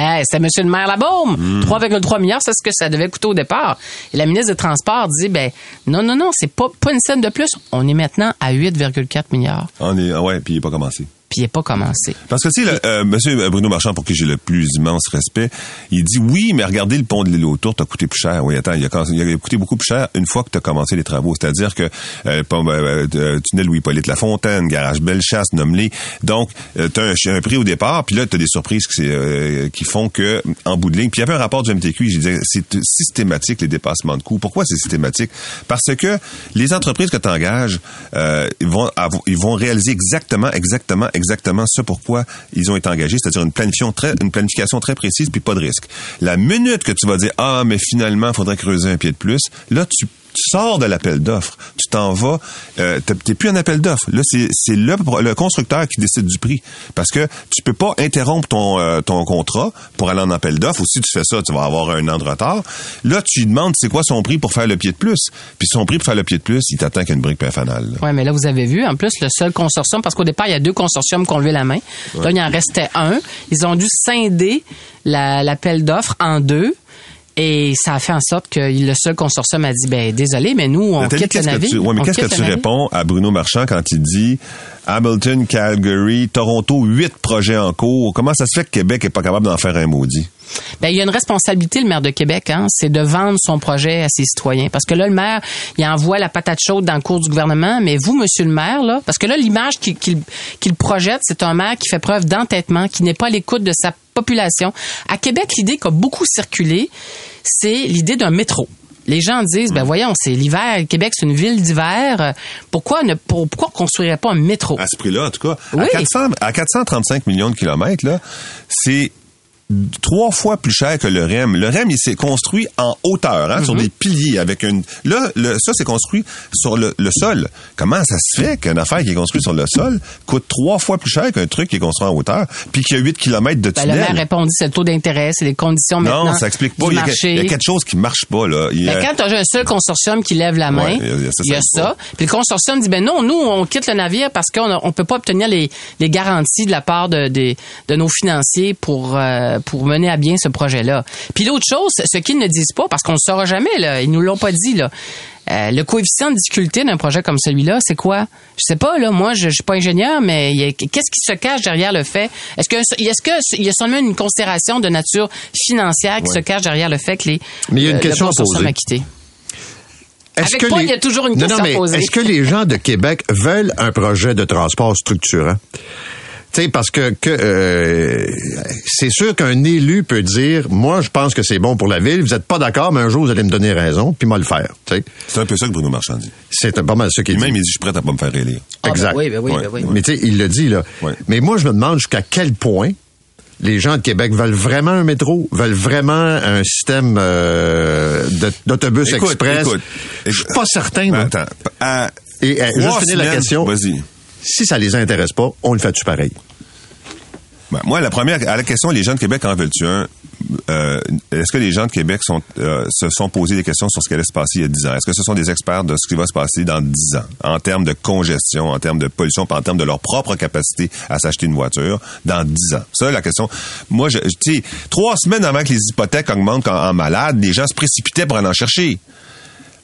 Hey, 0.00 0.22
c'était 0.24 0.38
Monsieur 0.40 0.62
le 0.62 0.70
maire 0.70 0.86
Labaume. 0.86 1.62
3,3 1.64 2.20
milliards, 2.20 2.40
c'est 2.40 2.52
ce 2.56 2.62
que 2.62 2.70
ça 2.72 2.88
devait 2.88 3.08
coûter 3.08 3.26
au 3.26 3.34
départ. 3.34 3.76
Et 4.14 4.16
la 4.16 4.26
ministre 4.26 4.52
des 4.52 4.56
Transports 4.56 5.08
dit, 5.08 5.28
ben, 5.28 5.50
non, 5.88 6.04
non, 6.04 6.14
non, 6.14 6.30
c'est 6.32 6.52
pas, 6.52 6.66
pas 6.78 6.92
une 6.92 7.00
scène 7.04 7.20
de 7.20 7.28
plus. 7.30 7.48
On 7.72 7.86
est 7.88 7.94
maintenant 7.94 8.32
à 8.38 8.52
8,4 8.52 9.24
milliards. 9.32 9.66
On 9.80 9.98
est, 9.98 10.12
ah 10.12 10.22
ouais, 10.22 10.38
puis 10.38 10.54
il 10.54 10.56
n'est 10.58 10.60
pas 10.60 10.70
commencé. 10.70 11.04
Puis 11.28 11.40
il 11.40 11.42
n'est 11.42 11.48
pas 11.48 11.62
commencé. 11.62 12.16
Parce 12.28 12.42
que, 12.42 12.48
tu 12.48 12.64
sais, 12.64 12.80
euh, 12.86 13.04
monsieur 13.04 13.50
Bruno 13.50 13.68
Marchand, 13.68 13.92
pour 13.94 14.04
qui 14.04 14.14
j'ai 14.14 14.24
le 14.24 14.36
plus 14.36 14.66
immense 14.76 15.08
respect, 15.12 15.50
il 15.90 16.04
dit 16.04 16.18
oui, 16.18 16.52
mais 16.54 16.64
regardez, 16.64 16.96
le 16.96 17.04
pont 17.04 17.24
de 17.24 17.28
l'île 17.30 17.44
autour 17.44 17.74
t'a 17.74 17.84
coûté 17.84 18.06
plus 18.06 18.18
cher. 18.18 18.44
Oui, 18.44 18.56
attends, 18.56 18.72
il 18.72 18.84
a, 18.84 19.04
il 19.12 19.34
a 19.34 19.36
coûté 19.36 19.56
beaucoup 19.56 19.76
plus 19.76 19.86
cher 19.86 20.08
une 20.14 20.26
fois 20.26 20.42
que 20.42 20.50
tu 20.50 20.58
as 20.58 20.60
commencé 20.60 20.96
les 20.96 21.04
travaux. 21.04 21.34
C'est-à-dire 21.38 21.74
que 21.74 21.88
euh, 22.26 22.42
pont, 22.44 22.66
euh, 22.68 23.06
euh, 23.14 23.40
tunnel 23.40 23.66
Louis-Polyte 23.66 24.06
Lafontaine, 24.06 24.68
garage 24.68 25.00
Bellechasse, 25.00 25.52
nomme-les. 25.52 25.90
Donc, 26.22 26.50
euh, 26.78 26.88
tu 26.92 27.00
as 27.00 27.32
un, 27.32 27.40
prix 27.40 27.56
au 27.56 27.64
départ, 27.64 28.04
puis 28.04 28.16
là, 28.16 28.26
tu 28.26 28.36
as 28.36 28.38
des 28.38 28.46
surprises 28.46 28.86
qui, 28.86 29.02
euh, 29.06 29.68
font 29.88 30.08
que, 30.08 30.42
en 30.64 30.76
bout 30.76 30.90
de 30.90 30.98
ligne, 30.98 31.10
puis 31.10 31.20
il 31.20 31.22
y 31.22 31.28
avait 31.28 31.34
un 31.34 31.38
rapport 31.38 31.62
du 31.62 31.74
MTQ, 31.74 32.10
je 32.10 32.18
disais, 32.18 32.38
c'est 32.42 32.64
systématique 32.82 33.60
les 33.60 33.68
dépassements 33.68 34.16
de 34.16 34.22
coûts. 34.22 34.38
Pourquoi 34.38 34.64
c'est 34.66 34.76
systématique? 34.76 35.30
Parce 35.66 35.94
que 35.96 36.18
les 36.54 36.72
entreprises 36.72 37.10
que 37.10 37.16
tu 37.16 37.28
engages, 37.28 37.80
euh, 38.14 38.48
ils, 38.60 38.68
vont 38.68 38.90
ils 39.26 39.38
vont 39.38 39.54
réaliser 39.54 39.92
exactement, 39.92 40.50
exactement, 40.50 41.08
exactement 41.18 41.64
ce 41.66 41.82
pourquoi 41.82 42.24
ils 42.54 42.70
ont 42.70 42.76
été 42.76 42.88
engagés, 42.88 43.16
c'est-à-dire 43.20 43.42
une 43.42 43.52
planification 43.52 43.92
très, 43.92 44.14
une 44.22 44.30
planification 44.30 44.80
très 44.80 44.94
précise 44.94 45.28
puis 45.30 45.40
pas 45.40 45.54
de 45.54 45.60
risque. 45.60 45.88
La 46.20 46.36
minute 46.36 46.84
que 46.84 46.92
tu 46.92 47.06
vas 47.06 47.18
dire 47.18 47.32
ah 47.36 47.64
mais 47.66 47.78
finalement 47.78 48.32
faudrait 48.32 48.56
creuser 48.56 48.90
un 48.90 48.96
pied 48.96 49.10
de 49.10 49.16
plus, 49.16 49.42
là 49.70 49.84
tu 49.84 50.06
sors 50.50 50.78
de 50.78 50.86
l'appel 50.86 51.20
d'offres, 51.20 51.56
tu 51.76 51.88
t'en 51.90 52.12
vas, 52.12 52.38
euh, 52.78 53.00
t'es- 53.00 53.34
plus 53.34 53.48
un 53.48 53.56
appel 53.56 53.80
d'offres. 53.80 54.08
Là, 54.12 54.22
c'est 54.24 54.48
c'est 54.52 54.76
le, 54.76 54.96
le 55.22 55.34
constructeur 55.34 55.86
qui 55.88 56.00
décide 56.00 56.26
du 56.26 56.38
prix, 56.38 56.62
parce 56.94 57.10
que 57.10 57.26
tu 57.54 57.62
peux 57.62 57.72
pas 57.72 57.94
interrompre 57.98 58.48
ton 58.48 58.78
euh, 58.80 59.00
ton 59.00 59.24
contrat 59.24 59.72
pour 59.96 60.10
aller 60.10 60.20
en 60.20 60.30
appel 60.30 60.58
d'offres. 60.58 60.80
Ou 60.82 60.86
si 60.86 61.00
tu 61.00 61.10
fais 61.12 61.24
ça, 61.24 61.40
tu 61.42 61.52
vas 61.52 61.64
avoir 61.64 61.90
un 61.90 62.06
an 62.08 62.18
de 62.18 62.24
retard. 62.24 62.62
Là, 63.04 63.22
tu 63.24 63.40
lui 63.40 63.46
demandes 63.46 63.72
c'est 63.76 63.88
quoi 63.88 64.02
son 64.04 64.22
prix 64.22 64.38
pour 64.38 64.52
faire 64.52 64.66
le 64.66 64.76
pied 64.76 64.92
de 64.92 64.96
plus. 64.96 65.28
Puis 65.58 65.68
son 65.70 65.84
prix 65.86 65.98
pour 65.98 66.04
faire 66.06 66.14
le 66.14 66.24
pied 66.24 66.38
de 66.38 66.42
plus, 66.42 66.62
il 66.70 66.76
t'attend 66.78 67.04
qu'une 67.04 67.20
brique 67.20 67.40
là. 67.42 67.48
Oui, 68.02 68.10
mais 68.12 68.24
là, 68.24 68.32
vous 68.32 68.46
avez 68.46 68.66
vu, 68.66 68.84
en 68.84 68.96
plus, 68.96 69.12
le 69.20 69.28
seul 69.30 69.52
consortium, 69.52 70.02
parce 70.02 70.14
qu'au 70.14 70.24
départ, 70.24 70.46
il 70.46 70.50
y 70.52 70.54
a 70.54 70.60
deux 70.60 70.72
consortiums 70.72 71.26
qui 71.26 71.32
ont 71.32 71.38
levé 71.38 71.52
la 71.52 71.64
main. 71.64 71.78
Là, 72.20 72.30
il 72.30 72.40
en 72.40 72.50
restait 72.50 72.88
un. 72.94 73.18
Ils 73.50 73.66
ont 73.66 73.74
dû 73.76 73.86
scinder 73.88 74.62
la- 75.04 75.42
l'appel 75.42 75.84
d'offres 75.84 76.14
en 76.20 76.40
deux. 76.40 76.74
Et 77.40 77.72
ça 77.76 77.94
a 77.94 77.98
fait 78.00 78.12
en 78.12 78.18
sorte 78.20 78.48
que 78.48 78.58
le 78.58 78.92
seul 79.00 79.14
consortium 79.14 79.64
a 79.64 79.72
dit, 79.72 79.86
ben 79.88 80.12
désolé, 80.12 80.54
mais 80.54 80.66
nous, 80.66 80.82
on 80.82 81.02
Nathalie, 81.02 81.22
quitte 81.22 81.34
le 81.34 81.38
qu'est-ce 81.40 81.46
que 81.46 81.52
navire. 81.52 81.70
tu, 81.70 81.78
ouais, 81.78 81.94
mais 81.94 82.02
qu'est-ce 82.02 82.18
que 82.20 82.34
tu 82.34 82.42
réponds 82.42 82.88
à 82.90 83.04
Bruno 83.04 83.30
Marchand 83.30 83.64
quand 83.64 83.80
il 83.92 84.02
dit 84.02 84.38
Hamilton, 84.88 85.46
Calgary, 85.46 86.30
Toronto, 86.32 86.82
huit 86.84 87.12
projets 87.18 87.58
en 87.58 87.74
cours. 87.74 88.14
Comment 88.14 88.32
ça 88.32 88.46
se 88.46 88.58
fait 88.58 88.64
que 88.64 88.70
Québec 88.70 89.04
est 89.04 89.10
pas 89.10 89.22
capable 89.22 89.44
d'en 89.44 89.58
faire 89.58 89.76
un 89.76 89.86
maudit? 89.86 90.28
Ben, 90.80 90.88
il 90.88 90.96
y 90.96 91.00
a 91.00 91.02
une 91.04 91.10
responsabilité, 91.10 91.82
le 91.82 91.88
maire 91.88 92.00
de 92.00 92.08
Québec, 92.08 92.48
hein, 92.48 92.64
c'est 92.70 92.88
de 92.88 93.02
vendre 93.02 93.36
son 93.38 93.58
projet 93.58 94.02
à 94.02 94.06
ses 94.08 94.24
citoyens. 94.24 94.68
Parce 94.72 94.86
que 94.86 94.94
là, 94.94 95.06
le 95.06 95.14
maire, 95.14 95.42
il 95.76 95.84
envoie 95.84 96.18
la 96.18 96.30
patate 96.30 96.58
chaude 96.58 96.86
dans 96.86 96.94
le 96.94 97.02
cours 97.02 97.20
du 97.20 97.28
gouvernement, 97.28 97.80
mais 97.82 97.98
vous, 98.02 98.16
monsieur 98.16 98.44
le 98.44 98.50
maire, 98.50 98.82
là, 98.82 99.02
parce 99.04 99.18
que 99.18 99.26
là, 99.26 99.36
l'image 99.36 99.78
qu'il 99.78 100.74
projette, 100.78 101.20
c'est 101.22 101.42
un 101.42 101.52
maire 101.52 101.76
qui 101.76 101.90
fait 101.90 101.98
preuve 101.98 102.24
d'entêtement, 102.24 102.88
qui 102.88 103.02
n'est 103.02 103.12
pas 103.12 103.26
à 103.26 103.30
l'écoute 103.30 103.62
de 103.62 103.72
sa 103.74 103.92
population. 104.14 104.72
À 105.08 105.18
Québec, 105.18 105.50
l'idée 105.58 105.76
qui 105.76 105.86
a 105.86 105.90
beaucoup 105.90 106.24
circulé, 106.26 106.88
c'est 107.42 107.86
l'idée 107.86 108.16
d'un 108.16 108.30
métro. 108.30 108.66
Les 109.08 109.20
gens 109.20 109.42
disent, 109.42 109.72
ben 109.72 109.82
voyons, 109.82 110.12
c'est 110.14 110.30
l'hiver, 110.30 110.84
Québec, 110.88 111.12
c'est 111.16 111.26
une 111.26 111.34
ville 111.34 111.60
d'hiver. 111.60 112.34
Pourquoi 112.70 113.02
ne 113.02 113.14
pour- 113.14 113.48
pourquoi 113.48 113.68
on 113.74 113.78
construirait 113.78 114.18
pas 114.18 114.30
un 114.30 114.34
métro? 114.36 114.78
À 114.78 114.86
ce 114.86 114.96
prix-là, 114.96 115.26
en 115.26 115.30
tout 115.30 115.40
cas. 115.48 115.56
Oui. 115.72 115.84
À, 115.84 115.88
400, 115.88 116.28
à 116.40 116.52
435 116.52 117.26
millions 117.26 117.50
de 117.50 117.56
kilomètres, 117.56 118.06
là, 118.06 118.20
c'est 118.68 119.10
trois 120.00 120.30
fois 120.30 120.56
plus 120.56 120.72
cher 120.72 120.98
que 120.98 121.06
le 121.06 121.24
REM. 121.24 121.54
Le 121.54 121.68
REM, 121.68 121.90
il 121.90 121.98
s'est 121.98 122.14
construit 122.14 122.66
en 122.78 122.94
hauteur, 123.02 123.50
hein, 123.50 123.62
sur 123.62 123.74
Mhm. 123.74 123.80
des 123.82 123.88
piliers 123.90 124.38
avec 124.38 124.62
une. 124.62 124.82
Là, 125.04 125.30
le, 125.36 125.56
ça, 125.58 125.72
c'est 125.74 125.84
construit 125.84 126.24
sur 126.54 126.76
le, 126.78 126.94
le 126.98 127.10
sol. 127.12 127.48
Comment 127.76 128.02
ça 128.04 128.16
se 128.18 128.40
fait 128.40 128.56
qu'une 128.56 128.78
affaire 128.78 129.00
qui 129.02 129.10
est 129.10 129.14
construite 129.14 129.42
sur 129.42 129.52
le 129.52 129.64
sol 129.66 130.00
coûte 130.24 130.44
trois 130.48 130.78
fois 130.78 130.96
plus 130.96 131.10
cher 131.10 131.30
qu'un 131.32 131.46
truc 131.46 131.68
qui 131.68 131.76
est 131.76 131.80
construit 131.80 132.08
en 132.08 132.14
hauteur, 132.14 132.46
puis 132.72 132.82
qu'il 132.82 132.96
y 132.96 133.00
a 133.00 133.02
8 133.02 133.18
kilomètres 133.18 133.60
de 133.60 133.70
Ben, 133.70 133.82
tunnel? 133.82 133.96
le 133.98 134.02
maire 134.04 134.14
répond, 134.16 134.46
c'est 134.48 134.66
le 134.66 134.70
taux 134.70 134.84
d'intérêt, 134.84 135.30
c'est 135.34 135.44
les 135.44 135.54
conditions 135.54 136.00
maintenant. 136.00 136.24
non, 136.32 136.34
ça 136.34 136.46
explique 136.46 136.74
pas. 136.74 136.86
Il 136.90 136.94
y, 136.94 136.98
a, 136.98 137.02
marché. 137.06 137.30
il 137.32 137.36
y 137.36 137.40
a 137.40 137.44
quelque 137.44 137.62
chose 137.64 137.84
qui 137.84 137.96
marche 137.98 138.24
pas, 138.24 138.48
là. 138.48 138.70
Il 138.72 138.84
y 138.84 138.88
a- 138.88 138.94
Ben, 138.94 139.06
quand 139.06 139.16
tu 139.16 139.22
as 139.34 139.38
un 139.38 139.44
seul 139.44 139.64
consortium 139.66 140.22
qui 140.22 140.34
lève 140.34 140.56
la 140.56 140.70
main, 140.70 140.96
Ouais, 140.96 140.98
il 141.02 141.24
y 141.24 141.26
a- 141.28 141.30
ça, 141.30 141.42
y 141.44 141.54
a 141.54 141.60
ça 141.60 141.82
ça. 141.82 141.96
Puis 142.16 142.24
le 142.24 142.30
consortium 142.32 142.80
dit, 142.80 142.88
ben 142.88 143.04
non, 143.04 143.22
nous, 143.22 143.34
on 143.38 143.66
quitte 143.66 143.86
le 143.86 143.94
navire 143.94 144.30
parce 144.30 144.46
qu'on 144.46 144.78
on 144.82 144.92
peut 144.92 145.04
pas 145.04 145.16
obtenir 145.16 145.46
les, 145.48 145.70
les 146.00 146.08
garanties 146.08 146.64
de 146.64 146.70
la 146.70 146.80
part 146.80 147.10
de, 147.10 147.28
des- 147.28 147.56
de 147.88 147.96
nos 147.96 148.08
financiers 148.08 148.72
pour, 148.72 149.14
euh, 149.16 149.57
pour 149.64 149.86
mener 149.86 150.08
à 150.10 150.16
bien 150.16 150.36
ce 150.36 150.48
projet-là. 150.48 151.04
Puis 151.34 151.44
l'autre 151.44 151.64
chose, 151.68 151.92
ce 152.04 152.18
qu'ils 152.18 152.38
ne 152.38 152.46
disent 152.46 152.72
pas, 152.74 152.86
parce 152.88 153.02
qu'on 153.02 153.12
ne 153.12 153.16
le 153.16 153.24
saura 153.24 153.44
jamais, 153.44 153.78
là, 153.78 154.00
ils 154.02 154.10
nous 154.10 154.20
l'ont 154.20 154.36
pas 154.36 154.52
dit, 154.52 154.74
là. 154.74 154.90
euh, 155.50 155.70
le 155.70 155.82
coefficient 155.82 156.30
de 156.30 156.36
difficulté 156.36 156.84
d'un 156.84 156.96
projet 156.96 157.22
comme 157.22 157.38
celui-là, 157.38 157.78
c'est 157.80 157.94
quoi? 157.94 158.26
Je 158.56 158.64
sais 158.66 158.76
pas, 158.76 158.98
là. 158.98 159.10
Moi, 159.10 159.32
je, 159.34 159.48
je 159.48 159.54
suis 159.54 159.62
pas 159.62 159.74
ingénieur, 159.74 160.20
mais 160.20 160.72
qu'est-ce 160.74 161.10
qui 161.10 161.20
se 161.22 161.32
cache 161.32 161.62
derrière 161.62 161.92
le 161.92 162.04
fait? 162.04 162.30
Est-ce 162.58 162.68
que, 162.68 162.76
est-ce 162.76 163.22
que 163.22 163.30
il 163.56 163.64
y 163.64 163.68
a 163.68 163.72
seulement 163.72 163.98
une 163.98 164.14
considération 164.14 164.78
de 164.80 164.88
nature 164.88 165.30
financière 165.54 166.18
qui 166.18 166.32
se 166.32 166.40
cache 166.40 166.62
derrière 166.62 166.88
le 166.90 166.98
fait 166.98 167.16
que 167.16 167.30
les, 167.30 167.40
Mais 167.72 167.80
il 167.80 167.84
y 167.84 167.86
a 167.88 167.90
une 167.92 167.96
euh, 167.96 168.00
question 168.00 168.26
à 168.26 168.30
poser. 168.36 168.66
Est-ce 170.36 170.54
Avec 170.54 170.68
Paul, 170.68 170.82
il 170.82 170.88
y 170.88 170.92
a 170.92 170.98
toujours 171.00 171.26
une 171.26 171.34
non, 171.34 171.40
question 171.40 171.58
non, 171.58 171.64
à 171.64 171.66
mais 171.66 171.74
poser. 171.74 171.98
Est-ce 171.98 172.10
que 172.12 172.20
les 172.20 172.44
gens 172.44 172.64
de 172.64 172.76
Québec 172.76 173.24
veulent 173.28 173.72
un 173.76 173.90
projet 173.90 174.34
de 174.34 174.44
transport 174.44 174.94
structurant? 174.96 175.56
Tu 176.52 176.62
sais, 176.62 176.68
parce 176.68 176.90
que, 176.90 177.10
que 177.10 177.28
euh, 177.30 178.26
c'est 178.86 179.10
sûr 179.10 179.34
qu'un 179.36 179.62
élu 179.64 180.02
peut 180.02 180.22
dire, 180.22 180.66
moi, 180.70 181.02
je 181.02 181.10
pense 181.10 181.34
que 181.34 181.42
c'est 181.42 181.58
bon 181.58 181.76
pour 181.76 181.88
la 181.88 181.98
ville, 182.00 182.22
vous 182.22 182.32
êtes 182.32 182.44
pas 182.44 182.58
d'accord, 182.58 182.90
mais 182.90 183.00
un 183.00 183.10
jour, 183.10 183.24
vous 183.26 183.30
allez 183.30 183.42
me 183.42 183.50
donner 183.50 183.72
raison, 183.72 184.14
puis 184.14 184.26
moi 184.26 184.38
le 184.38 184.44
faire. 184.44 184.68
Tu 184.86 184.94
sais, 184.96 185.04
C'est 185.26 185.40
un 185.40 185.46
peu 185.46 185.56
ça 185.58 185.66
que 185.66 185.72
Bruno 185.72 185.90
Marchand 185.90 186.16
dit. 186.16 186.30
c'est 186.50 186.80
pas 186.82 186.94
mal 186.94 187.10
ça 187.12 187.22
qu'il 187.22 187.36
dit. 187.36 187.40
même, 187.42 187.54
il 187.54 187.60
dit, 187.62 187.68
je 187.68 187.72
suis 187.72 187.78
prêt 187.78 187.90
à 187.96 188.00
pas 188.00 188.12
me 188.12 188.16
faire 188.18 188.34
élire. 188.34 188.60
Ah, 188.82 188.88
ben 188.88 188.90
exact. 188.90 189.14
oui, 189.16 189.28
ben 189.30 189.38
oui, 189.40 189.52
Ouais. 189.52 189.62
ben 189.62 189.68
oui. 189.72 189.84
Mais 189.90 190.00
tu 190.02 190.16
sais, 190.16 190.20
il 190.22 190.38
le 190.38 190.48
dit, 190.48 190.68
là. 190.70 190.82
Ouais. 191.02 191.12
Mais 191.28 191.40
moi, 191.40 191.58
je 191.58 191.66
me 191.68 191.72
demande 191.74 191.98
jusqu'à 191.98 192.22
quel 192.22 192.54
point 192.54 192.90
les 193.60 193.78
gens 193.80 193.96
de 193.96 194.02
Québec 194.02 194.32
veulent 194.32 194.52
vraiment 194.54 194.92
un 194.92 195.04
métro, 195.04 195.48
veulent 195.52 195.72
vraiment 195.72 196.12
un 196.12 196.62
système 196.64 197.16
euh, 197.18 198.24
d'autobus 198.66 199.12
Écoute, 199.12 199.30
express. 199.32 199.66
écoute, 199.66 199.80
Je 200.26 200.30
suis 200.30 200.42
écoute. 200.42 200.54
pas 200.54 200.64
certain. 200.64 201.10
Ben, 201.10 201.20
attends. 201.32 201.44
À 201.80 202.10
Et 202.40 202.54
trois 202.56 202.70
juste 202.72 203.00
finir 203.00 203.18
la 203.18 203.34
question. 203.34 203.64
Vas-y. 203.64 204.00
Si 204.42 204.66
ça 204.66 204.78
les 204.78 204.94
intéresse 204.94 205.32
pas, 205.32 205.50
on 205.62 205.72
le 205.72 205.78
fait-tu 205.78 206.04
pareil? 206.04 206.32
Ben, 207.70 207.80
moi, 207.84 208.00
la 208.00 208.08
première, 208.08 208.40
à 208.48 208.56
la 208.56 208.62
question, 208.62 208.90
les 208.90 209.02
gens 209.02 209.14
de 209.14 209.18
Québec 209.18 209.44
en 209.44 209.54
veulent-tu 209.54 209.86
un? 209.86 210.08
Euh, 210.70 211.00
est-ce 211.30 211.52
que 211.52 211.58
les 211.58 211.72
gens 211.72 211.86
de 211.86 211.90
Québec 211.90 212.20
euh, 212.58 212.86
se 212.88 213.10
sont 213.10 213.28
posés 213.28 213.56
des 213.56 213.64
questions 213.64 213.88
sur 213.90 214.02
ce 214.02 214.08
qui 214.08 214.14
allait 214.14 214.24
se 214.26 214.32
passer 214.32 214.60
il 214.60 214.62
y 214.62 214.64
a 214.64 214.68
10 214.68 214.86
ans? 214.86 214.94
Est-ce 214.94 215.04
que 215.04 215.12
ce 215.12 215.22
sont 215.22 215.34
des 215.34 215.50
experts 215.50 215.84
de 215.84 215.94
ce 215.98 216.08
qui 216.08 216.14
va 216.14 216.24
se 216.26 216.32
passer 216.32 216.64
dans 216.64 216.80
10 216.80 217.16
ans, 217.16 217.24
en 217.44 217.58
termes 217.60 217.84
de 217.84 217.92
congestion, 217.92 218.70
en 218.70 218.78
termes 218.78 218.98
de 218.98 219.08
pollution, 219.08 219.46
en 219.50 219.60
termes 219.60 219.76
de 219.76 219.84
leur 219.84 219.98
propre 219.98 220.36
capacité 220.36 220.90
à 221.10 221.18
s'acheter 221.18 221.46
une 221.46 221.54
voiture 221.54 222.00
dans 222.24 222.42
10 222.44 222.74
ans? 222.74 222.84
Ça, 222.92 223.10
la 223.10 223.20
question. 223.20 223.50
Moi, 223.90 224.08
je, 224.08 224.18
tu 224.40 224.54
sais, 224.54 224.62
trois 224.88 225.16
semaines 225.16 225.44
avant 225.44 225.62
que 225.62 225.72
les 225.74 225.80
hypothèques 225.90 226.30
augmentent 226.30 226.68
en, 226.68 226.88
en 226.88 226.94
malade, 226.94 227.42
les 227.42 227.52
gens 227.52 227.66
se 227.66 227.74
précipitaient 227.74 228.24
pour 228.24 228.38
aller 228.38 228.48
en 228.48 228.54
chercher. 228.54 228.98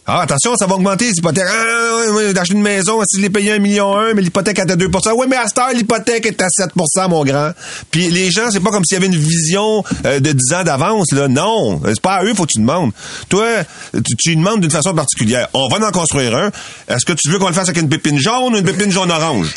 Ah, 0.07 0.21
attention, 0.21 0.55
ça 0.57 0.67
va 0.67 0.75
augmenter, 0.75 1.07
les 1.07 1.17
hypothèques. 1.17 1.47
Ah, 1.49 2.33
d'acheter 2.35 2.55
une 2.55 2.63
maison, 2.63 3.01
si 3.09 3.17
je 3.17 3.23
l'ai 3.23 3.31
payé 3.31 3.53
un 3.53 3.59
million 3.59 3.97
un, 3.97 4.13
mais 4.13 4.21
l'hypothèque 4.21 4.59
est 4.59 4.71
à 4.71 4.77
2% 4.77 5.13
Oui, 5.17 5.27
mais 5.29 5.37
à 5.37 5.49
cette 5.49 5.57
heure, 5.57 5.71
l'hypothèque 5.73 6.27
est 6.27 6.43
à 6.43 6.49
7% 6.49 7.09
mon 7.09 7.25
grand. 7.25 7.53
Puis 7.91 8.11
les 8.11 8.31
gens, 8.31 8.51
c'est 8.51 8.61
pas 8.61 8.71
comme 8.71 8.85
s'il 8.85 8.97
y 8.97 8.99
avait 8.99 9.07
une 9.07 9.19
vision 9.19 9.83
euh, 10.05 10.21
de 10.21 10.33
10 10.33 10.55
ans 10.55 10.65
d'avance, 10.65 11.11
là. 11.13 11.29
Non. 11.29 11.81
C'est 11.87 12.03
pas 12.03 12.17
à 12.17 12.25
eux, 12.25 12.35
faut 12.35 12.45
que 12.45 12.53
tu 12.53 12.61
demandes. 12.61 12.91
Toi, 13.31 13.47
tu, 13.95 14.15
tu 14.17 14.37
demandes 14.37 14.61
d'une 14.61 14.71
façon 14.71 14.93
particulière. 14.95 15.49
On 15.55 15.69
va 15.69 15.87
en 15.87 15.91
construire 15.91 16.37
un. 16.37 16.51
Est-ce 16.87 17.07
que 17.07 17.15
tu 17.15 17.31
veux 17.31 17.39
qu'on 17.39 17.49
le 17.49 17.55
fasse 17.55 17.71
avec 17.71 17.81
une 17.81 17.89
pépine 17.89 18.19
jaune 18.19 18.55
ou 18.55 18.59
une 18.59 18.65
pépine 18.65 18.93
jaune-orange? 18.93 19.55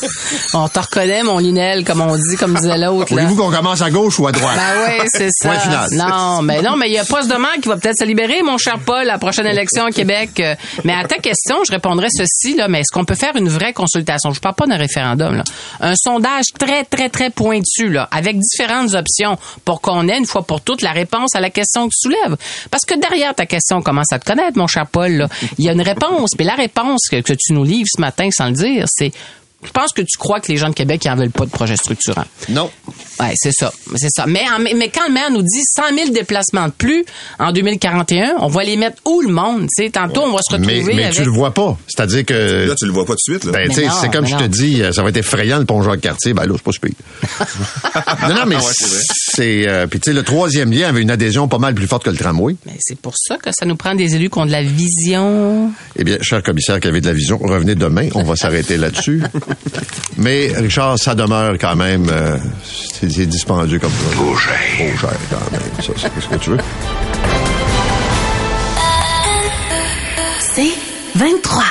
On 0.54 0.68
te 0.68 0.78
reconnaît, 0.80 1.22
mon 1.22 1.38
Linel, 1.38 1.84
comme 1.84 2.00
on 2.00 2.14
dit, 2.16 2.36
comme 2.38 2.54
disait 2.54 2.78
l'autre. 2.78 3.08
Voulez-vous 3.10 3.36
qu'on 3.36 3.50
commence 3.50 3.80
à 3.82 3.90
gauche 3.90 4.18
ou 4.18 4.26
à 4.26 4.32
droite? 4.32 4.56
Ben 4.56 4.98
oui, 5.00 5.06
c'est 5.08 5.28
ça. 5.30 5.48
Point 5.48 5.58
final. 5.58 5.88
Non, 5.92 6.42
mais 6.42 6.62
non, 6.62 6.76
mais 6.76 6.88
il 6.88 6.92
y 6.92 6.98
a 6.98 7.04
pas 7.04 7.22
de 7.22 7.34
maire 7.34 7.56
qui 7.60 7.68
va 7.68 7.76
peut-être 7.76 7.98
se 7.98 8.04
libérer, 8.04 8.42
mon 8.42 8.58
cher 8.58 8.78
Paul, 8.84 9.02
à 9.02 9.04
la 9.04 9.18
prochaine 9.18 9.46
élection 9.46 9.86
au 9.86 9.90
Québec. 9.90 10.30
Euh, 10.40 10.54
Mais 10.84 10.94
à 10.94 11.04
ta 11.04 11.16
question, 11.16 11.64
je 11.66 11.72
répondrais 11.72 12.08
ceci, 12.10 12.56
là, 12.56 12.68
mais 12.68 12.80
est-ce 12.80 12.92
qu'on 12.92 13.04
peut 13.04 13.14
faire 13.14 13.36
une 13.36 13.48
vraie 13.48 13.72
consultation? 13.72 14.32
Je 14.32 14.40
parle 14.40 14.54
pas 14.54 14.66
d'un 14.66 14.76
référendum, 14.76 15.36
là. 15.36 15.44
Un 15.80 15.94
sondage 15.96 16.44
très, 16.58 16.84
très, 16.84 17.08
très 17.08 17.30
pointu, 17.30 17.88
là, 17.88 18.08
avec 18.10 18.38
différentes 18.38 18.94
options 18.94 19.38
pour 19.64 19.80
qu'on 19.80 20.08
ait 20.08 20.18
une 20.18 20.26
fois 20.26 20.42
pour 20.42 20.60
toutes 20.60 20.82
la 20.82 20.92
réponse 20.92 21.34
à 21.34 21.40
la 21.40 21.50
question 21.50 21.88
que 21.88 21.92
tu 21.94 22.08
soulèves. 22.08 22.36
Parce 22.70 22.84
que 22.84 22.98
derrière 22.98 23.34
ta 23.34 23.46
question, 23.46 23.78
on 23.78 23.82
commence 23.82 24.12
à 24.12 24.18
te 24.18 24.24
connaître, 24.24 24.56
mon 24.58 24.66
cher 24.66 24.86
Paul, 24.86 25.12
là. 25.12 25.28
Il 25.58 25.64
y 25.64 25.68
a 25.68 25.72
une 25.72 25.82
réponse. 25.82 26.30
Mais 26.38 26.44
la 26.44 26.54
réponse 26.54 27.02
que, 27.10 27.20
que 27.20 27.32
tu 27.32 27.52
nous 27.52 27.64
livres 27.64 27.88
ce 27.94 28.00
matin 28.00 28.28
sans 28.30 28.46
le 28.46 28.52
dire, 28.52 28.84
c'est 28.88 29.12
je 29.64 29.70
pense 29.70 29.92
que 29.92 30.02
tu 30.02 30.18
crois 30.18 30.40
que 30.40 30.50
les 30.50 30.56
gens 30.58 30.68
de 30.70 30.74
Québec 30.74 31.04
n'en 31.06 31.16
veulent 31.16 31.30
pas 31.30 31.44
de 31.46 31.50
projet 31.50 31.76
structurant. 31.76 32.24
Non. 32.48 32.70
Ouais, 33.20 33.32
c'est 33.36 33.52
ça, 33.52 33.72
c'est 33.96 34.08
ça. 34.10 34.24
Mais, 34.26 34.44
quand 34.92 35.06
le 35.06 35.12
maire 35.12 35.30
nous 35.30 35.42
dit 35.42 35.62
100 35.76 35.82
000 35.96 36.10
déplacements 36.10 36.66
de 36.66 36.72
plus 36.72 37.04
en 37.38 37.52
2041, 37.52 38.34
on 38.40 38.48
va 38.48 38.64
les 38.64 38.76
mettre 38.76 38.96
où 39.04 39.20
le 39.20 39.28
monde? 39.32 39.68
Tu 39.76 39.84
sais, 39.84 39.90
tantôt 39.90 40.22
on 40.22 40.32
va 40.32 40.40
se 40.42 40.52
retrouver 40.54 40.82
mais 40.94 41.04
avec. 41.04 41.14
tu 41.16 41.24
le 41.24 41.30
vois 41.30 41.52
pas. 41.54 41.78
C'est-à-dire 41.86 42.24
que... 42.24 42.66
Là, 42.68 42.74
tu 42.74 42.86
le 42.86 42.92
vois 42.92 43.04
pas 43.04 43.12
tout 43.12 43.30
de 43.30 43.32
suite, 43.38 43.44
là. 43.44 43.52
Ben, 43.52 43.70
c'est 43.72 44.10
comme 44.12 44.26
je 44.26 44.34
te 44.36 44.44
dis, 44.44 44.82
euh, 44.82 44.90
ça 44.92 45.02
va 45.02 45.10
être 45.10 45.16
effrayant 45.18 45.58
le 45.58 45.64
pont 45.64 45.82
Jacques-Cartier. 45.82 46.34
Ben 46.34 46.46
là, 46.46 46.54
c'est 46.56 46.62
pas 46.64 46.72
super. 46.72 46.90
non, 48.28 48.34
non, 48.34 48.46
mais 48.46 48.56
Ouais, 48.56 48.62
c'est 48.72 48.86
vrai. 48.88 49.02
c'est... 49.08 49.68
euh, 49.68 49.86
Puis 49.86 50.00
tu 50.00 50.10
sais, 50.10 50.14
le 50.16 50.22
troisième 50.24 50.72
lien 50.72 50.88
avait 50.88 51.02
une 51.02 51.10
adhésion 51.10 51.46
pas 51.48 51.58
mal 51.58 51.74
plus 51.74 51.86
forte 51.86 52.04
que 52.04 52.10
le 52.10 52.16
tramway. 52.16 52.56
Mais 52.66 52.72
c'est 52.80 52.98
pour 52.98 53.14
ça 53.16 53.36
que 53.36 53.50
ça 53.52 53.66
nous 53.66 53.76
prend 53.76 53.94
des 53.94 54.14
élus 54.16 54.30
qui 54.30 54.38
ont 54.38 54.46
de 54.46 54.50
la 54.52 54.62
vision. 54.62 55.70
Eh 55.96 56.04
bien, 56.04 56.18
cher 56.22 56.42
commissaire 56.42 56.80
qui 56.80 56.88
avait 56.88 57.00
de 57.00 57.06
la 57.06 57.12
vision, 57.12 57.38
revenez 57.38 57.74
demain. 57.74 58.08
On 58.14 58.24
va 58.24 58.34
s'arrêter 58.36 58.76
là-dessus. 58.76 59.22
Mais, 60.16 60.52
Richard, 60.56 60.98
ça 60.98 61.14
demeure 61.14 61.54
quand 61.58 61.76
même... 61.76 62.08
euh, 62.10 62.36
c'est 62.64 63.26
dispendieux 63.26 63.78
comme 63.80 63.90
ça. 63.90 64.14
Trop 64.14 64.36
cher. 64.36 64.54
Trop 64.76 64.98
cher, 65.08 65.18
quand 65.30 65.50
même. 65.52 65.60
Ça, 65.80 65.92
c'est 65.96 66.20
ce 66.20 66.28
que 66.28 66.36
tu 66.36 66.50
veux. 66.50 66.58
C'est 70.54 70.72
23. 71.16 71.64